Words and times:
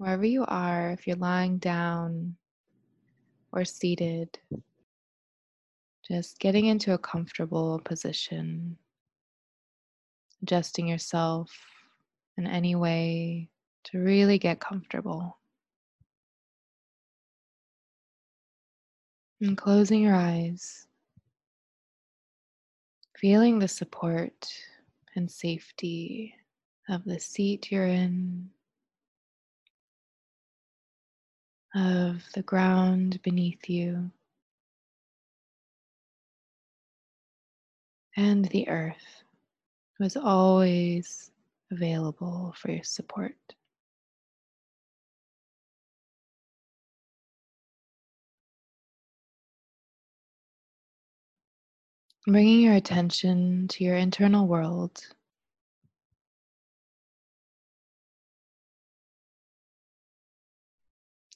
wherever 0.00 0.24
you 0.24 0.46
are, 0.48 0.92
if 0.92 1.06
you're 1.06 1.14
lying 1.16 1.58
down 1.58 2.34
or 3.52 3.66
seated, 3.66 4.38
just 6.08 6.38
getting 6.38 6.64
into 6.64 6.94
a 6.94 6.98
comfortable 6.98 7.78
position, 7.84 8.78
adjusting 10.42 10.88
yourself 10.88 11.50
in 12.38 12.46
any 12.46 12.74
way 12.74 13.50
to 13.84 13.98
really 13.98 14.38
get 14.38 14.58
comfortable. 14.58 15.36
And 19.42 19.54
closing 19.54 20.00
your 20.02 20.14
eyes, 20.14 20.86
feeling 23.18 23.58
the 23.58 23.68
support 23.68 24.48
and 25.14 25.30
safety 25.30 26.34
of 26.88 27.04
the 27.04 27.20
seat 27.20 27.70
you're 27.70 27.84
in, 27.84 28.48
of 31.74 32.24
the 32.34 32.42
ground 32.42 33.20
beneath 33.22 33.68
you, 33.68 34.10
and 38.16 38.46
the 38.46 38.68
earth 38.68 39.24
was 40.00 40.16
always 40.16 41.30
available 41.70 42.54
for 42.56 42.70
your 42.72 42.84
support. 42.84 43.36
Bringing 52.26 52.60
your 52.60 52.74
attention 52.74 53.68
to 53.68 53.84
your 53.84 53.96
internal 53.96 54.46
world. 54.46 55.06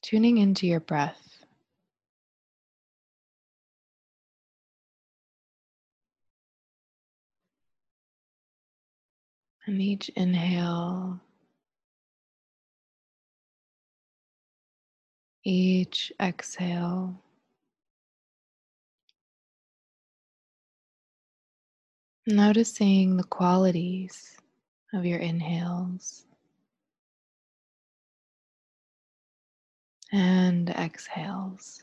Tuning 0.04 0.36
into 0.36 0.66
your 0.66 0.80
breath. 0.80 1.46
And 9.66 9.80
each 9.80 10.10
inhale, 10.10 11.20
each 15.42 16.12
exhale. 16.20 17.18
Noticing 22.26 23.16
the 23.16 23.24
qualities 23.24 24.36
of 24.92 25.06
your 25.06 25.18
inhales 25.20 26.23
and 30.14 30.70
exhales. 30.70 31.82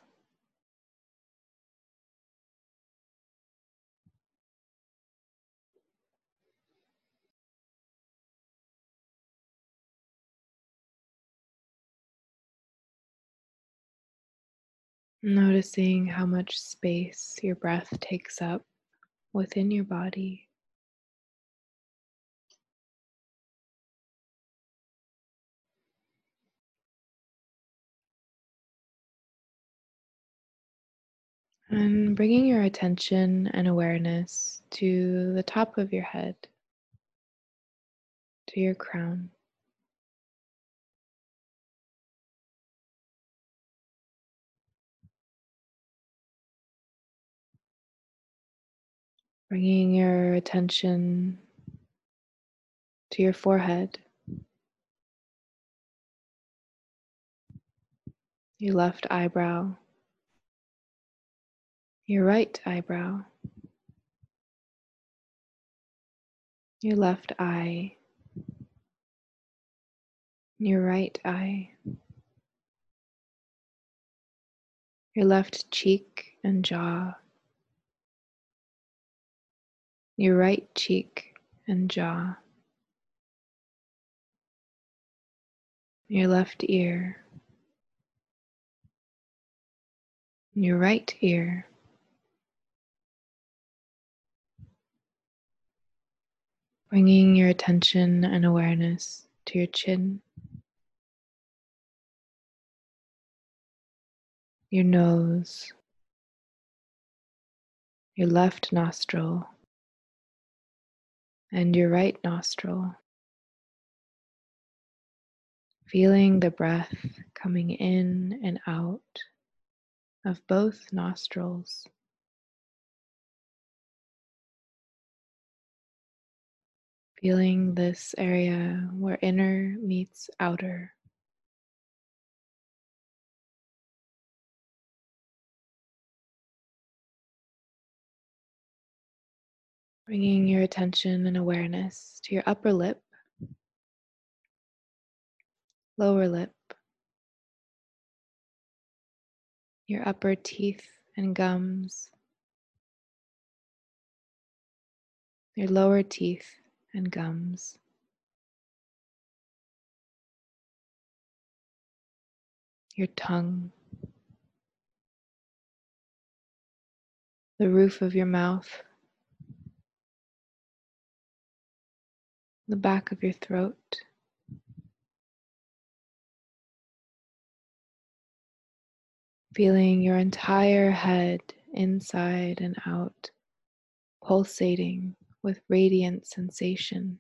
Noticing 15.22 16.08
how 16.08 16.26
much 16.26 16.58
space 16.58 17.38
your 17.44 17.56
breath 17.56 18.00
takes 18.00 18.42
up 18.42 18.64
within 19.34 19.70
your 19.70 19.84
body. 19.84 20.51
And 31.72 32.18
bringing 32.18 32.48
your 32.48 32.64
attention 32.64 33.48
and 33.48 33.66
awareness 33.66 34.62
to 34.72 35.32
the 35.34 35.42
top 35.42 35.78
of 35.78 35.94
your 35.94 36.04
head, 36.04 36.36
to 38.48 38.60
your 38.60 38.76
crown. 38.76 39.30
Bringing 49.50 49.96
your 49.96 50.34
attention 50.34 51.40
to 53.12 53.22
your 53.22 53.34
forehead, 53.34 53.98
your 58.58 58.76
left 58.76 59.08
eyebrow, 59.10 59.78
your 62.12 62.26
right 62.26 62.60
eyebrow, 62.66 63.24
your 66.82 66.98
left 66.98 67.32
eye, 67.40 67.96
your 70.60 70.82
right 70.82 71.18
eye, 71.24 71.70
your 75.16 75.24
left 75.24 75.72
cheek 75.72 76.34
and 76.44 76.66
jaw, 76.66 77.14
your 80.18 80.36
right 80.36 80.68
cheek 80.76 81.34
and 81.70 81.90
jaw, 81.90 82.36
your 86.10 86.28
left 86.28 86.66
ear, 86.68 87.24
your 90.54 90.78
right 90.78 91.16
ear. 91.22 91.66
Bringing 96.92 97.38
your 97.38 97.48
attention 97.48 98.26
and 98.26 98.44
awareness 98.44 99.26
to 99.46 99.58
your 99.58 99.68
chin, 99.68 100.22
your 104.70 104.84
nose, 104.84 105.72
your 108.14 108.28
left 108.28 108.74
nostril, 108.74 109.48
and 111.50 111.74
your 111.74 111.88
right 111.88 112.18
nostril. 112.26 112.94
Feeling 115.88 116.42
the 116.42 116.52
breath 116.52 116.94
coming 117.34 117.70
in 117.70 118.42
and 118.44 118.60
out 118.68 119.00
of 120.26 120.46
both 120.46 120.92
nostrils. 120.92 121.88
Feeling 127.22 127.76
this 127.76 128.16
area 128.18 128.90
where 128.94 129.20
inner 129.22 129.76
meets 129.80 130.32
outer. 130.40 130.92
Bringing 140.08 140.48
your 140.48 140.64
attention 140.64 141.28
and 141.28 141.38
awareness 141.38 142.20
to 142.24 142.34
your 142.34 142.44
upper 142.48 142.74
lip, 142.74 143.00
lower 146.00 146.28
lip, 146.28 146.52
your 149.86 150.10
upper 150.10 150.34
teeth 150.34 150.88
and 151.16 151.36
gums, 151.36 152.10
your 155.54 155.68
lower 155.68 156.02
teeth 156.02 156.50
and 156.94 157.12
gums. 157.12 157.78
Your 162.96 163.08
tongue, 163.16 163.72
the 167.58 167.70
roof 167.70 168.02
of 168.02 168.14
your 168.14 168.26
mouth, 168.26 168.84
the 172.68 172.76
back 172.76 173.12
of 173.12 173.24
your 173.24 173.34
throat. 173.34 173.76
Feeling 179.54 180.02
your 180.02 180.18
entire 180.18 180.92
head 180.92 181.42
inside 181.74 182.62
and 182.62 182.76
out, 182.86 183.30
pulsating 184.24 185.16
with 185.44 185.60
radiant 185.70 186.26
sensation. 186.26 187.20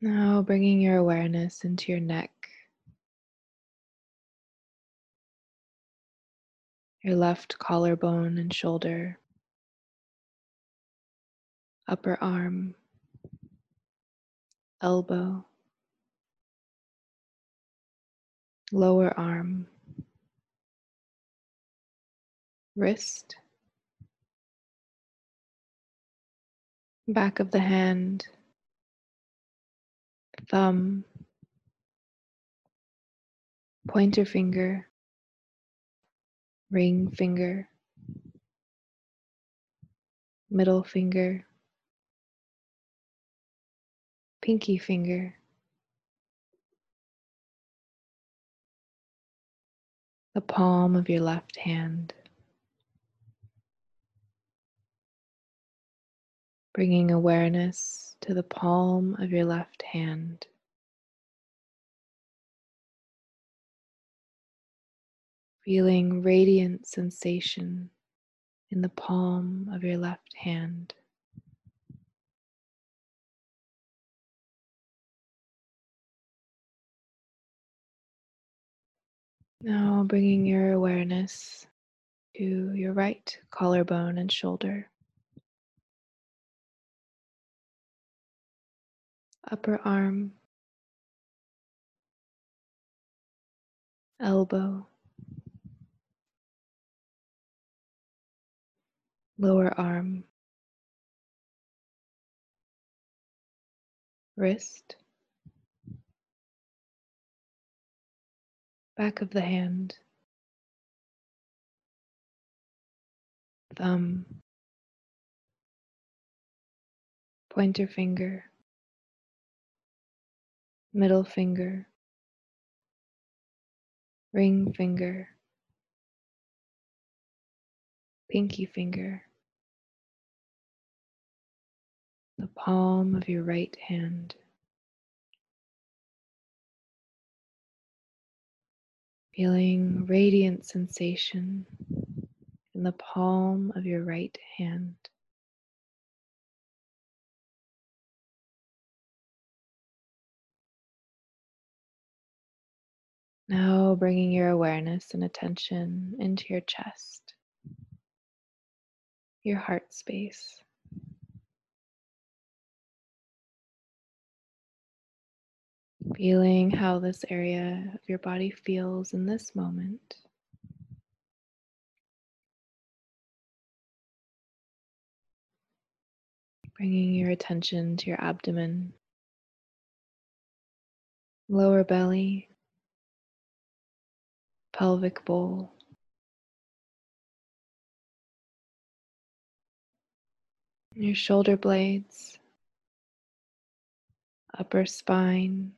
Now 0.00 0.42
bringing 0.42 0.80
your 0.80 0.96
awareness 0.96 1.64
into 1.64 1.90
your 1.90 2.00
neck, 2.00 2.30
your 7.02 7.16
left 7.16 7.58
collarbone 7.58 8.38
and 8.38 8.54
shoulder, 8.54 9.18
upper 11.88 12.16
arm, 12.20 12.76
elbow, 14.80 15.47
lower 18.72 19.18
arm, 19.18 19.66
wrist, 22.76 23.36
back 27.06 27.40
of 27.40 27.50
the 27.50 27.60
hand, 27.60 28.26
thumb, 30.50 31.04
pointer 33.88 34.26
finger, 34.26 34.86
ring 36.70 37.10
finger, 37.10 37.68
middle 40.50 40.84
finger, 40.84 41.46
pinky 44.42 44.76
finger, 44.76 45.37
the 50.38 50.42
palm 50.42 50.94
of 50.94 51.08
your 51.08 51.20
left 51.20 51.56
hand. 51.56 52.14
Bringing 56.72 57.10
awareness 57.10 58.14
to 58.20 58.34
the 58.34 58.44
palm 58.44 59.16
of 59.18 59.32
your 59.32 59.44
left 59.44 59.82
hand. 59.82 60.46
Feeling 65.64 66.22
radiant 66.22 66.86
sensation 66.86 67.90
in 68.70 68.80
the 68.80 68.90
palm 68.90 69.68
of 69.74 69.82
your 69.82 69.98
left 69.98 70.36
hand. 70.36 70.94
Now 79.60 80.04
bringing 80.04 80.46
your 80.46 80.72
awareness 80.72 81.66
to 82.36 82.72
your 82.74 82.92
right 82.92 83.38
collarbone 83.50 84.16
and 84.18 84.30
shoulder, 84.30 84.88
upper 89.50 89.80
arm, 89.84 90.32
elbow, 94.20 94.86
lower 99.38 99.74
arm, 99.80 100.22
wrist, 104.36 104.94
back 108.98 109.22
of 109.22 109.30
the 109.30 109.40
hand, 109.40 109.94
thumb, 113.76 114.26
pointer 117.48 117.86
finger, 117.86 118.44
middle 120.92 121.22
finger, 121.22 121.86
ring 124.32 124.72
finger, 124.72 125.28
pinky 128.28 128.66
finger, 128.66 129.22
the 132.36 132.48
palm 132.48 133.14
of 133.14 133.28
your 133.28 133.44
right 133.44 133.76
hand. 133.86 134.34
Feeling 139.38 140.06
radiant 140.06 140.66
sensation 140.66 141.64
in 142.74 142.82
the 142.82 142.90
palm 142.90 143.72
of 143.76 143.86
your 143.86 144.02
right 144.02 144.36
hand. 144.56 144.96
Now 153.48 153.94
bringing 153.94 154.32
your 154.32 154.48
awareness 154.48 155.14
and 155.14 155.22
attention 155.22 156.16
into 156.18 156.46
your 156.48 156.62
chest, 156.62 157.22
your 159.44 159.58
heart 159.58 159.94
space. 159.94 160.60
Feeling 166.16 166.70
how 166.70 166.98
this 166.98 167.24
area 167.28 167.92
of 167.94 168.00
your 168.08 168.18
body 168.18 168.50
feels 168.50 169.12
in 169.12 169.26
this 169.26 169.54
moment. 169.54 170.16
Bringing 176.76 177.14
your 177.14 177.30
attention 177.30 177.96
to 177.98 178.06
your 178.06 178.20
abdomen, 178.22 178.92
lower 181.48 181.84
belly, 181.84 182.48
pelvic 184.72 185.24
bowl. 185.24 185.72
Your 190.94 191.14
shoulder 191.14 191.56
blades, 191.56 192.38
upper 194.56 194.86
spine, 194.86 195.72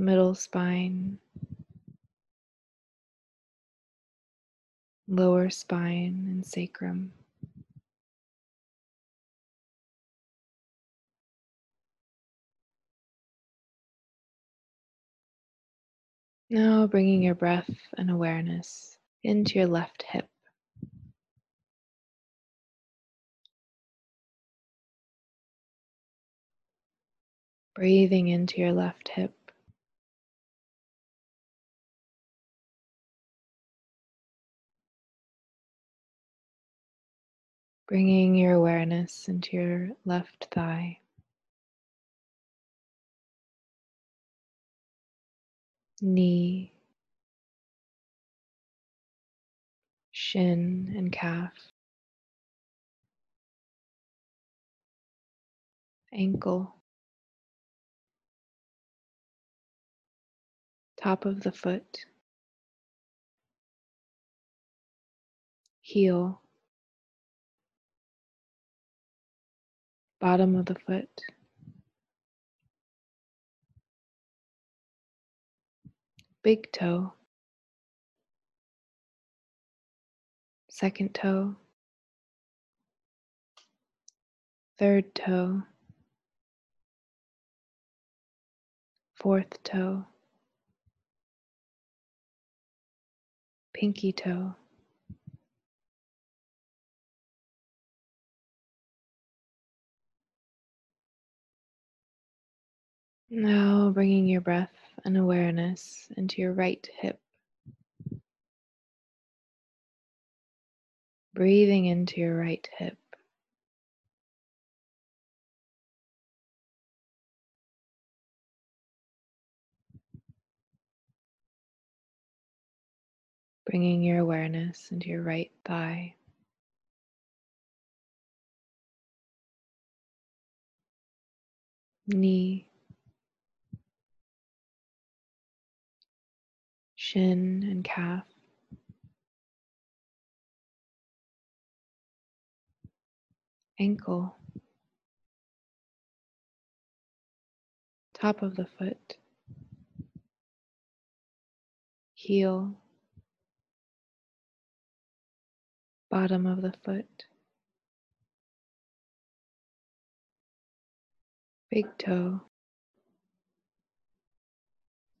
middle 0.00 0.34
spine, 0.34 1.18
lower 5.06 5.50
spine, 5.50 6.26
and 6.28 6.44
sacrum. 6.46 7.12
Now 16.48 16.86
bringing 16.88 17.22
your 17.22 17.36
breath 17.36 17.70
and 17.96 18.10
awareness 18.10 18.96
into 19.22 19.58
your 19.58 19.68
left 19.68 20.02
hip. 20.02 20.28
Breathing 27.74 28.28
into 28.28 28.60
your 28.60 28.72
left 28.72 29.08
hip. 29.10 29.39
Bringing 37.90 38.36
your 38.36 38.54
awareness 38.54 39.28
into 39.28 39.56
your 39.56 39.90
left 40.06 40.48
thigh. 40.54 41.00
Knee, 46.00 46.72
shin, 50.12 50.94
and 50.96 51.10
calf. 51.12 51.52
Ankle, 56.12 56.76
top 61.02 61.24
of 61.24 61.42
the 61.42 61.52
foot, 61.52 62.06
heel, 65.82 66.39
bottom 70.20 70.54
of 70.54 70.66
the 70.66 70.74
foot, 70.74 71.08
big 76.42 76.70
toe, 76.72 77.12
second 80.68 81.14
toe, 81.14 81.56
third 84.78 85.14
toe, 85.14 85.62
fourth 89.16 89.62
toe, 89.62 90.04
pinky 93.72 94.12
toe. 94.12 94.54
Now, 103.30 103.90
bringing 103.90 104.26
your 104.26 104.40
breath 104.40 104.74
and 105.04 105.16
awareness 105.16 106.08
into 106.16 106.42
your 106.42 106.52
right 106.54 106.86
hip. 107.00 107.20
Breathing 111.34 111.86
into 111.86 112.20
your 112.20 112.36
right 112.38 112.68
hip. 112.78 112.98
Bringing 123.66 124.02
your 124.02 124.20
awareness 124.20 124.90
into 124.92 125.08
your 125.10 125.22
right 125.22 125.52
thigh. 125.64 126.16
Knee. 132.08 132.69
Shin 137.02 137.62
and 137.62 137.82
calf, 137.82 138.24
ankle, 143.78 144.36
top 148.12 148.42
of 148.42 148.54
the 148.54 148.66
foot, 148.66 149.16
heel, 152.12 152.74
bottom 156.10 156.44
of 156.44 156.60
the 156.60 156.74
foot, 156.84 157.24
big 161.70 161.86
toe, 161.96 162.42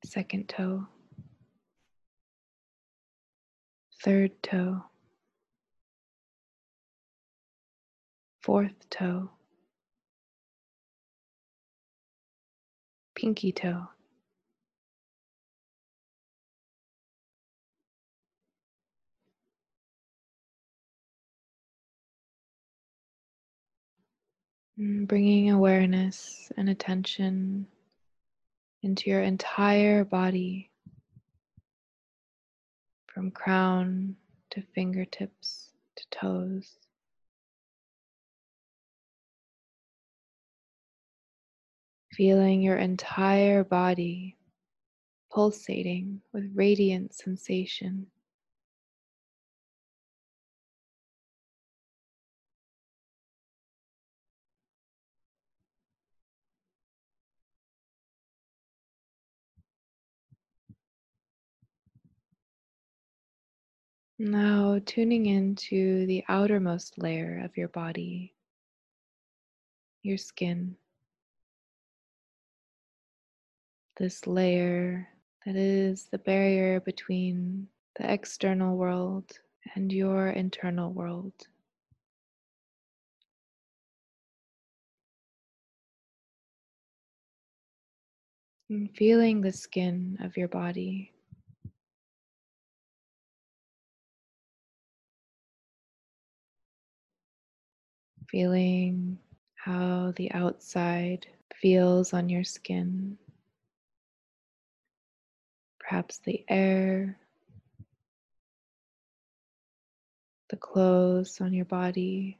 second 0.04 0.46
toe, 0.46 0.86
third 4.02 4.32
toe, 4.42 4.82
fourth 8.42 8.88
toe, 8.90 9.30
pinky 13.14 13.52
toe. 13.52 13.88
Mm, 24.78 25.06
Bringing 25.06 25.50
awareness 25.50 26.50
and 26.56 26.70
attention 26.70 27.66
into 28.82 29.10
your 29.10 29.20
entire 29.22 30.04
body 30.04 30.69
from 33.20 33.30
crown 33.30 34.16
to 34.48 34.62
fingertips 34.74 35.72
to 35.94 36.04
toes. 36.10 36.78
Feeling 42.14 42.62
your 42.62 42.78
entire 42.78 43.62
body 43.62 44.38
pulsating 45.30 46.22
with 46.32 46.50
radiant 46.54 47.12
sensation. 47.12 48.06
Now 64.22 64.78
tuning 64.84 65.24
into 65.24 66.04
the 66.04 66.22
outermost 66.28 66.98
layer 66.98 67.40
of 67.42 67.56
your 67.56 67.68
body, 67.68 68.34
your 70.02 70.18
skin. 70.18 70.76
This 73.96 74.26
layer 74.26 75.08
that 75.46 75.56
is 75.56 76.04
the 76.12 76.18
barrier 76.18 76.80
between 76.80 77.68
the 77.98 78.12
external 78.12 78.76
world 78.76 79.38
and 79.74 79.90
your 79.90 80.28
internal 80.28 80.92
world. 80.92 81.32
And 88.68 88.94
feeling 88.94 89.40
the 89.40 89.52
skin 89.52 90.18
of 90.20 90.36
your 90.36 90.48
body. 90.48 91.14
Feeling 98.30 99.18
how 99.56 100.12
the 100.14 100.30
outside 100.30 101.26
feels 101.52 102.12
on 102.12 102.28
your 102.28 102.44
skin. 102.44 103.18
Perhaps 105.80 106.20
the 106.20 106.44
air, 106.48 107.18
the 110.48 110.56
clothes 110.56 111.40
on 111.40 111.52
your 111.52 111.64
body. 111.64 112.38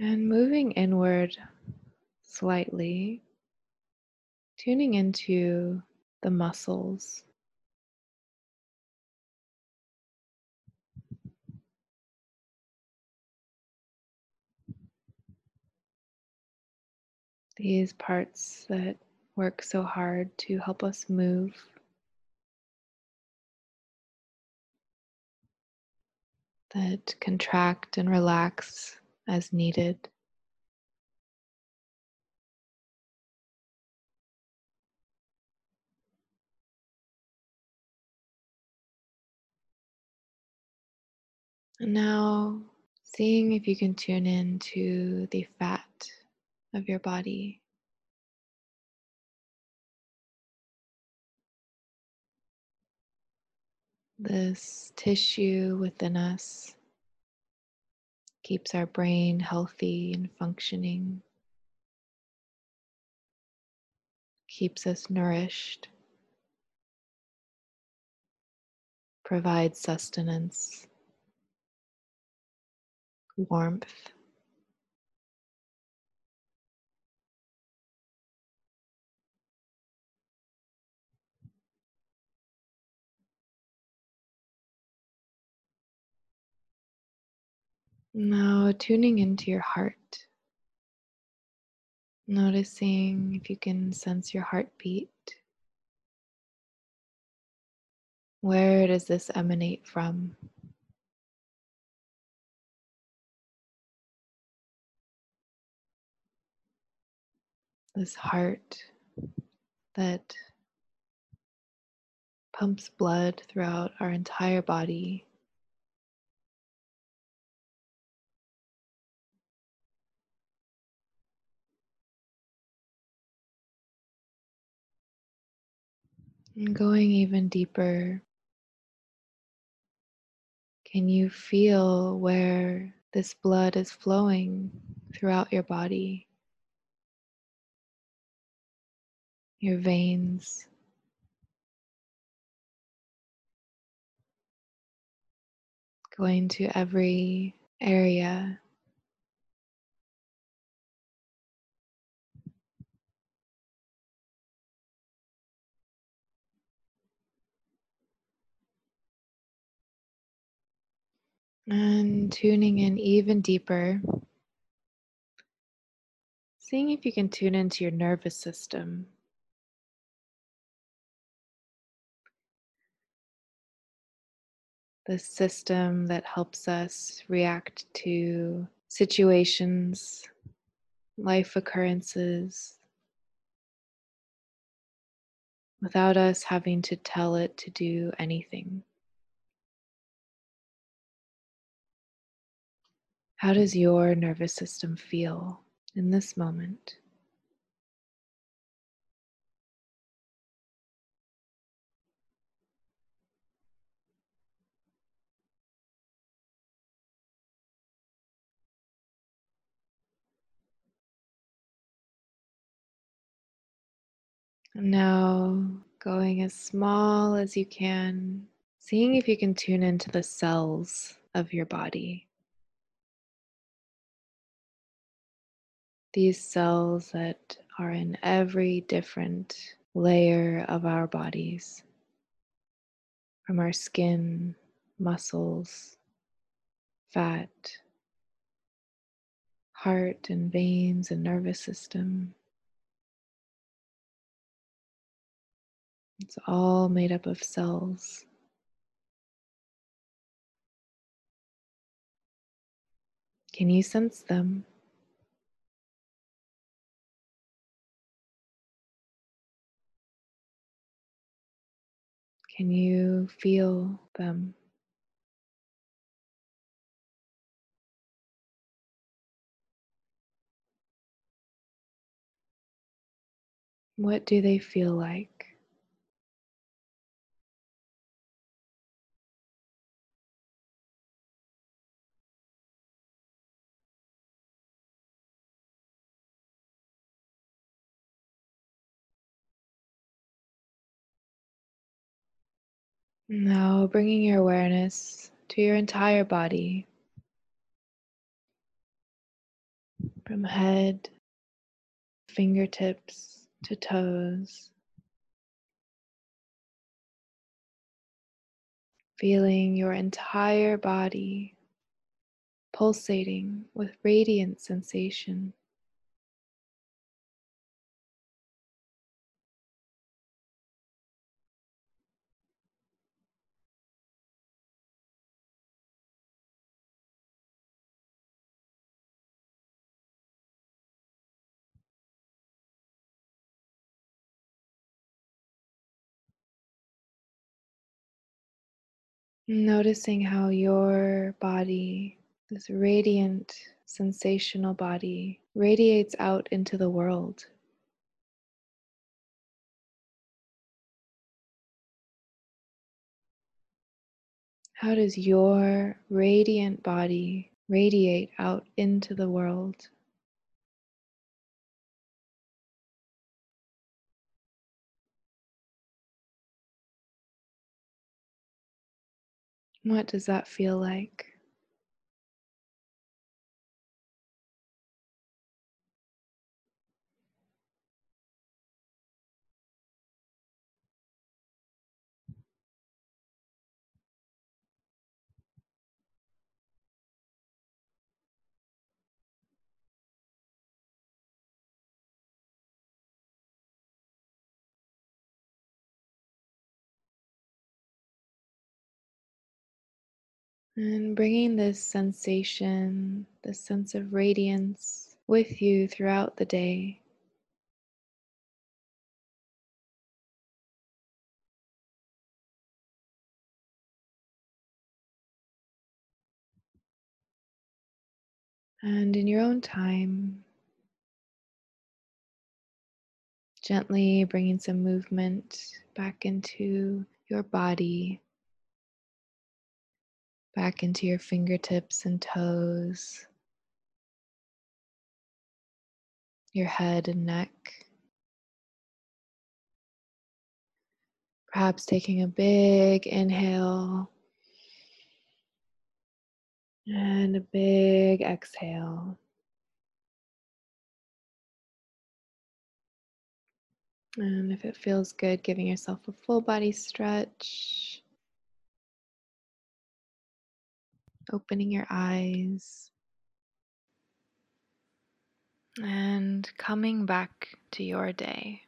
And 0.00 0.28
moving 0.28 0.72
inward 0.72 1.36
slightly, 2.22 3.22
tuning 4.58 4.94
into 4.94 5.80
the 6.22 6.30
muscles. 6.30 7.22
These 17.56 17.92
parts 17.94 18.66
that 18.68 18.96
work 19.36 19.62
so 19.62 19.82
hard 19.82 20.36
to 20.38 20.58
help 20.58 20.82
us 20.82 21.08
move. 21.08 21.54
That 26.74 27.14
contract 27.20 27.96
and 27.96 28.10
relax 28.10 29.00
as 29.28 29.52
needed. 29.52 30.08
And 41.80 41.94
now 41.94 42.60
seeing 43.04 43.52
if 43.52 43.68
you 43.68 43.76
can 43.76 43.94
tune 43.94 44.26
in 44.26 44.58
to 44.58 45.28
the 45.30 45.46
fat 45.58 46.10
of 46.74 46.88
your 46.88 46.98
body. 46.98 47.60
This 54.18 54.92
tissue 54.96 55.78
within 55.80 56.16
us 56.16 56.74
keeps 58.42 58.74
our 58.74 58.86
brain 58.86 59.38
healthy 59.38 60.12
and 60.12 60.28
functioning, 60.32 61.22
keeps 64.48 64.88
us 64.88 65.08
nourished, 65.08 65.86
provides 69.24 69.80
sustenance, 69.80 70.87
warmth. 73.48 74.12
Now 88.14 88.72
tuning 88.78 89.20
into 89.20 89.50
your 89.50 89.60
heart. 89.60 89.94
Noticing 92.26 93.40
if 93.40 93.48
you 93.48 93.56
can 93.56 93.92
sense 93.92 94.34
your 94.34 94.42
heartbeat. 94.42 95.10
Where 98.40 98.86
does 98.86 99.06
this 99.06 99.30
emanate 99.34 99.86
from? 99.86 100.36
This 107.98 108.14
heart 108.14 108.80
that 109.96 110.32
pumps 112.52 112.88
blood 112.96 113.42
throughout 113.48 113.90
our 113.98 114.10
entire 114.10 114.62
body. 114.62 115.26
And 126.54 126.72
going 126.72 127.10
even 127.10 127.48
deeper, 127.48 128.22
can 130.86 131.08
you 131.08 131.28
feel 131.28 132.16
where 132.20 132.94
this 133.12 133.34
blood 133.34 133.74
is 133.74 133.90
flowing 133.90 134.70
throughout 135.12 135.52
your 135.52 135.64
body, 135.64 136.27
your 139.60 139.78
veins. 139.78 140.66
Going 146.16 146.48
to 146.48 146.76
every 146.76 147.54
area 147.80 148.58
And 161.70 162.32
tuning 162.32 162.78
in 162.78 162.98
even 162.98 163.42
deeper, 163.42 164.00
seeing 166.58 166.90
if 166.90 167.04
you 167.04 167.12
can 167.12 167.28
tune 167.28 167.54
into 167.54 167.84
your 167.84 167.90
nervous 167.90 168.36
system. 168.36 169.06
The 175.08 175.18
system 175.18 176.06
that 176.08 176.26
helps 176.26 176.68
us 176.68 177.22
react 177.28 177.86
to 178.04 178.68
situations, 178.88 180.22
life 181.16 181.56
occurrences, 181.56 182.78
without 185.80 186.18
us 186.18 186.42
having 186.42 186.82
to 186.82 186.96
tell 186.96 187.36
it 187.36 187.56
to 187.56 187.70
do 187.70 188.12
anything. 188.18 188.82
How 193.36 193.54
does 193.54 193.74
your 193.74 194.14
nervous 194.14 194.52
system 194.52 194.94
feel 194.94 195.62
in 195.94 196.10
this 196.10 196.36
moment? 196.36 196.98
Now 214.82 215.64
going 215.98 216.42
as 216.42 216.54
small 216.54 217.34
as 217.34 217.56
you 217.56 217.66
can, 217.66 218.46
seeing 218.78 219.16
if 219.16 219.28
you 219.28 219.36
can 219.36 219.54
tune 219.54 219.82
into 219.82 220.10
the 220.10 220.22
cells 220.22 221.14
of 221.34 221.52
your 221.52 221.66
body. 221.66 222.28
these 226.18 226.42
cells 226.42 227.12
that 227.12 227.56
are 227.78 227.90
in 227.90 228.18
every 228.22 228.80
different 228.82 229.56
layer 229.94 230.64
of 230.68 230.86
our 230.86 231.06
bodies 231.06 231.82
from 233.44 233.58
our 233.58 233.72
skin, 233.72 234.54
muscles, 234.98 235.96
fat, 237.12 237.48
heart 239.72 240.28
and 240.28 240.50
veins 240.50 241.10
and 241.12 241.22
nervous 241.22 241.60
system. 241.60 242.34
It's 246.20 246.36
all 246.46 246.88
made 246.88 247.12
up 247.12 247.26
of 247.26 247.42
cells. 247.42 248.24
Can 253.52 253.70
you 253.70 253.82
sense 253.82 254.22
them? 254.22 254.64
Can 262.56 262.72
you 262.72 263.28
feel 263.40 264.00
them? 264.16 264.54
What 273.94 274.26
do 274.26 274.42
they 274.42 274.58
feel 274.58 274.92
like? 274.92 275.37
Now 293.30 293.86
bringing 293.86 294.22
your 294.22 294.38
awareness 294.38 295.30
to 295.50 295.60
your 295.60 295.76
entire 295.76 296.24
body 296.24 296.86
from 300.26 300.44
head, 300.44 301.10
fingertips 302.28 303.46
to 303.64 303.76
toes. 303.76 304.70
Feeling 309.18 309.76
your 309.76 309.92
entire 309.92 310.78
body 310.78 311.54
pulsating 312.72 313.66
with 313.74 313.90
radiant 314.02 314.58
sensation. 314.58 315.52
Noticing 339.50 340.20
how 340.20 340.50
your 340.50 341.34
body, 341.40 342.18
this 342.50 342.68
radiant, 342.68 343.54
sensational 343.86 344.74
body, 344.74 345.40
radiates 345.54 346.14
out 346.18 346.46
into 346.52 346.76
the 346.76 346.90
world. 346.90 347.46
How 354.74 354.94
does 354.94 355.16
your 355.16 355.96
radiant 356.10 356.82
body 356.82 357.50
radiate 357.70 358.30
out 358.38 358.66
into 358.76 359.14
the 359.14 359.30
world? 359.30 359.88
What 369.88 370.06
does 370.06 370.26
that 370.26 370.46
feel 370.46 370.78
like? 370.78 371.37
And 400.78 401.16
bringing 401.16 401.56
this 401.56 401.82
sensation, 401.82 403.26
this 403.42 403.58
sense 403.58 403.96
of 403.96 404.12
radiance 404.12 405.16
with 405.26 405.60
you 405.60 405.88
throughout 405.88 406.36
the 406.36 406.44
day. 406.44 407.00
And 418.80 419.16
in 419.16 419.26
your 419.26 419.40
own 419.40 419.60
time, 419.60 420.44
gently 423.60 424.22
bringing 424.22 424.60
some 424.60 424.84
movement 424.84 425.72
back 425.96 426.24
into 426.24 427.04
your 427.26 427.42
body 427.42 428.20
back 430.58 430.82
into 430.82 431.06
your 431.06 431.20
fingertips 431.20 432.04
and 432.04 432.20
toes, 432.20 433.24
your 436.52 436.66
head 436.66 437.06
and 437.06 437.24
neck. 437.24 437.86
Perhaps 441.52 441.86
taking 441.86 442.22
a 442.22 442.26
big 442.26 443.06
inhale 443.06 444.10
and 446.88 447.36
a 447.36 447.40
big 447.40 448.20
exhale. 448.20 449.16
And 454.16 454.50
if 454.50 454.64
it 454.64 454.76
feels 454.76 455.12
good, 455.12 455.44
giving 455.44 455.68
yourself 455.68 456.00
a 456.08 456.12
full 456.12 456.40
body 456.40 456.72
stretch. 456.72 457.97
Opening 461.32 461.70
your 461.70 461.86
eyes. 461.90 462.90
And 465.82 466.50
coming 466.58 467.06
back 467.06 467.56
to 467.72 467.84
your 467.84 468.12
day. 468.12 468.62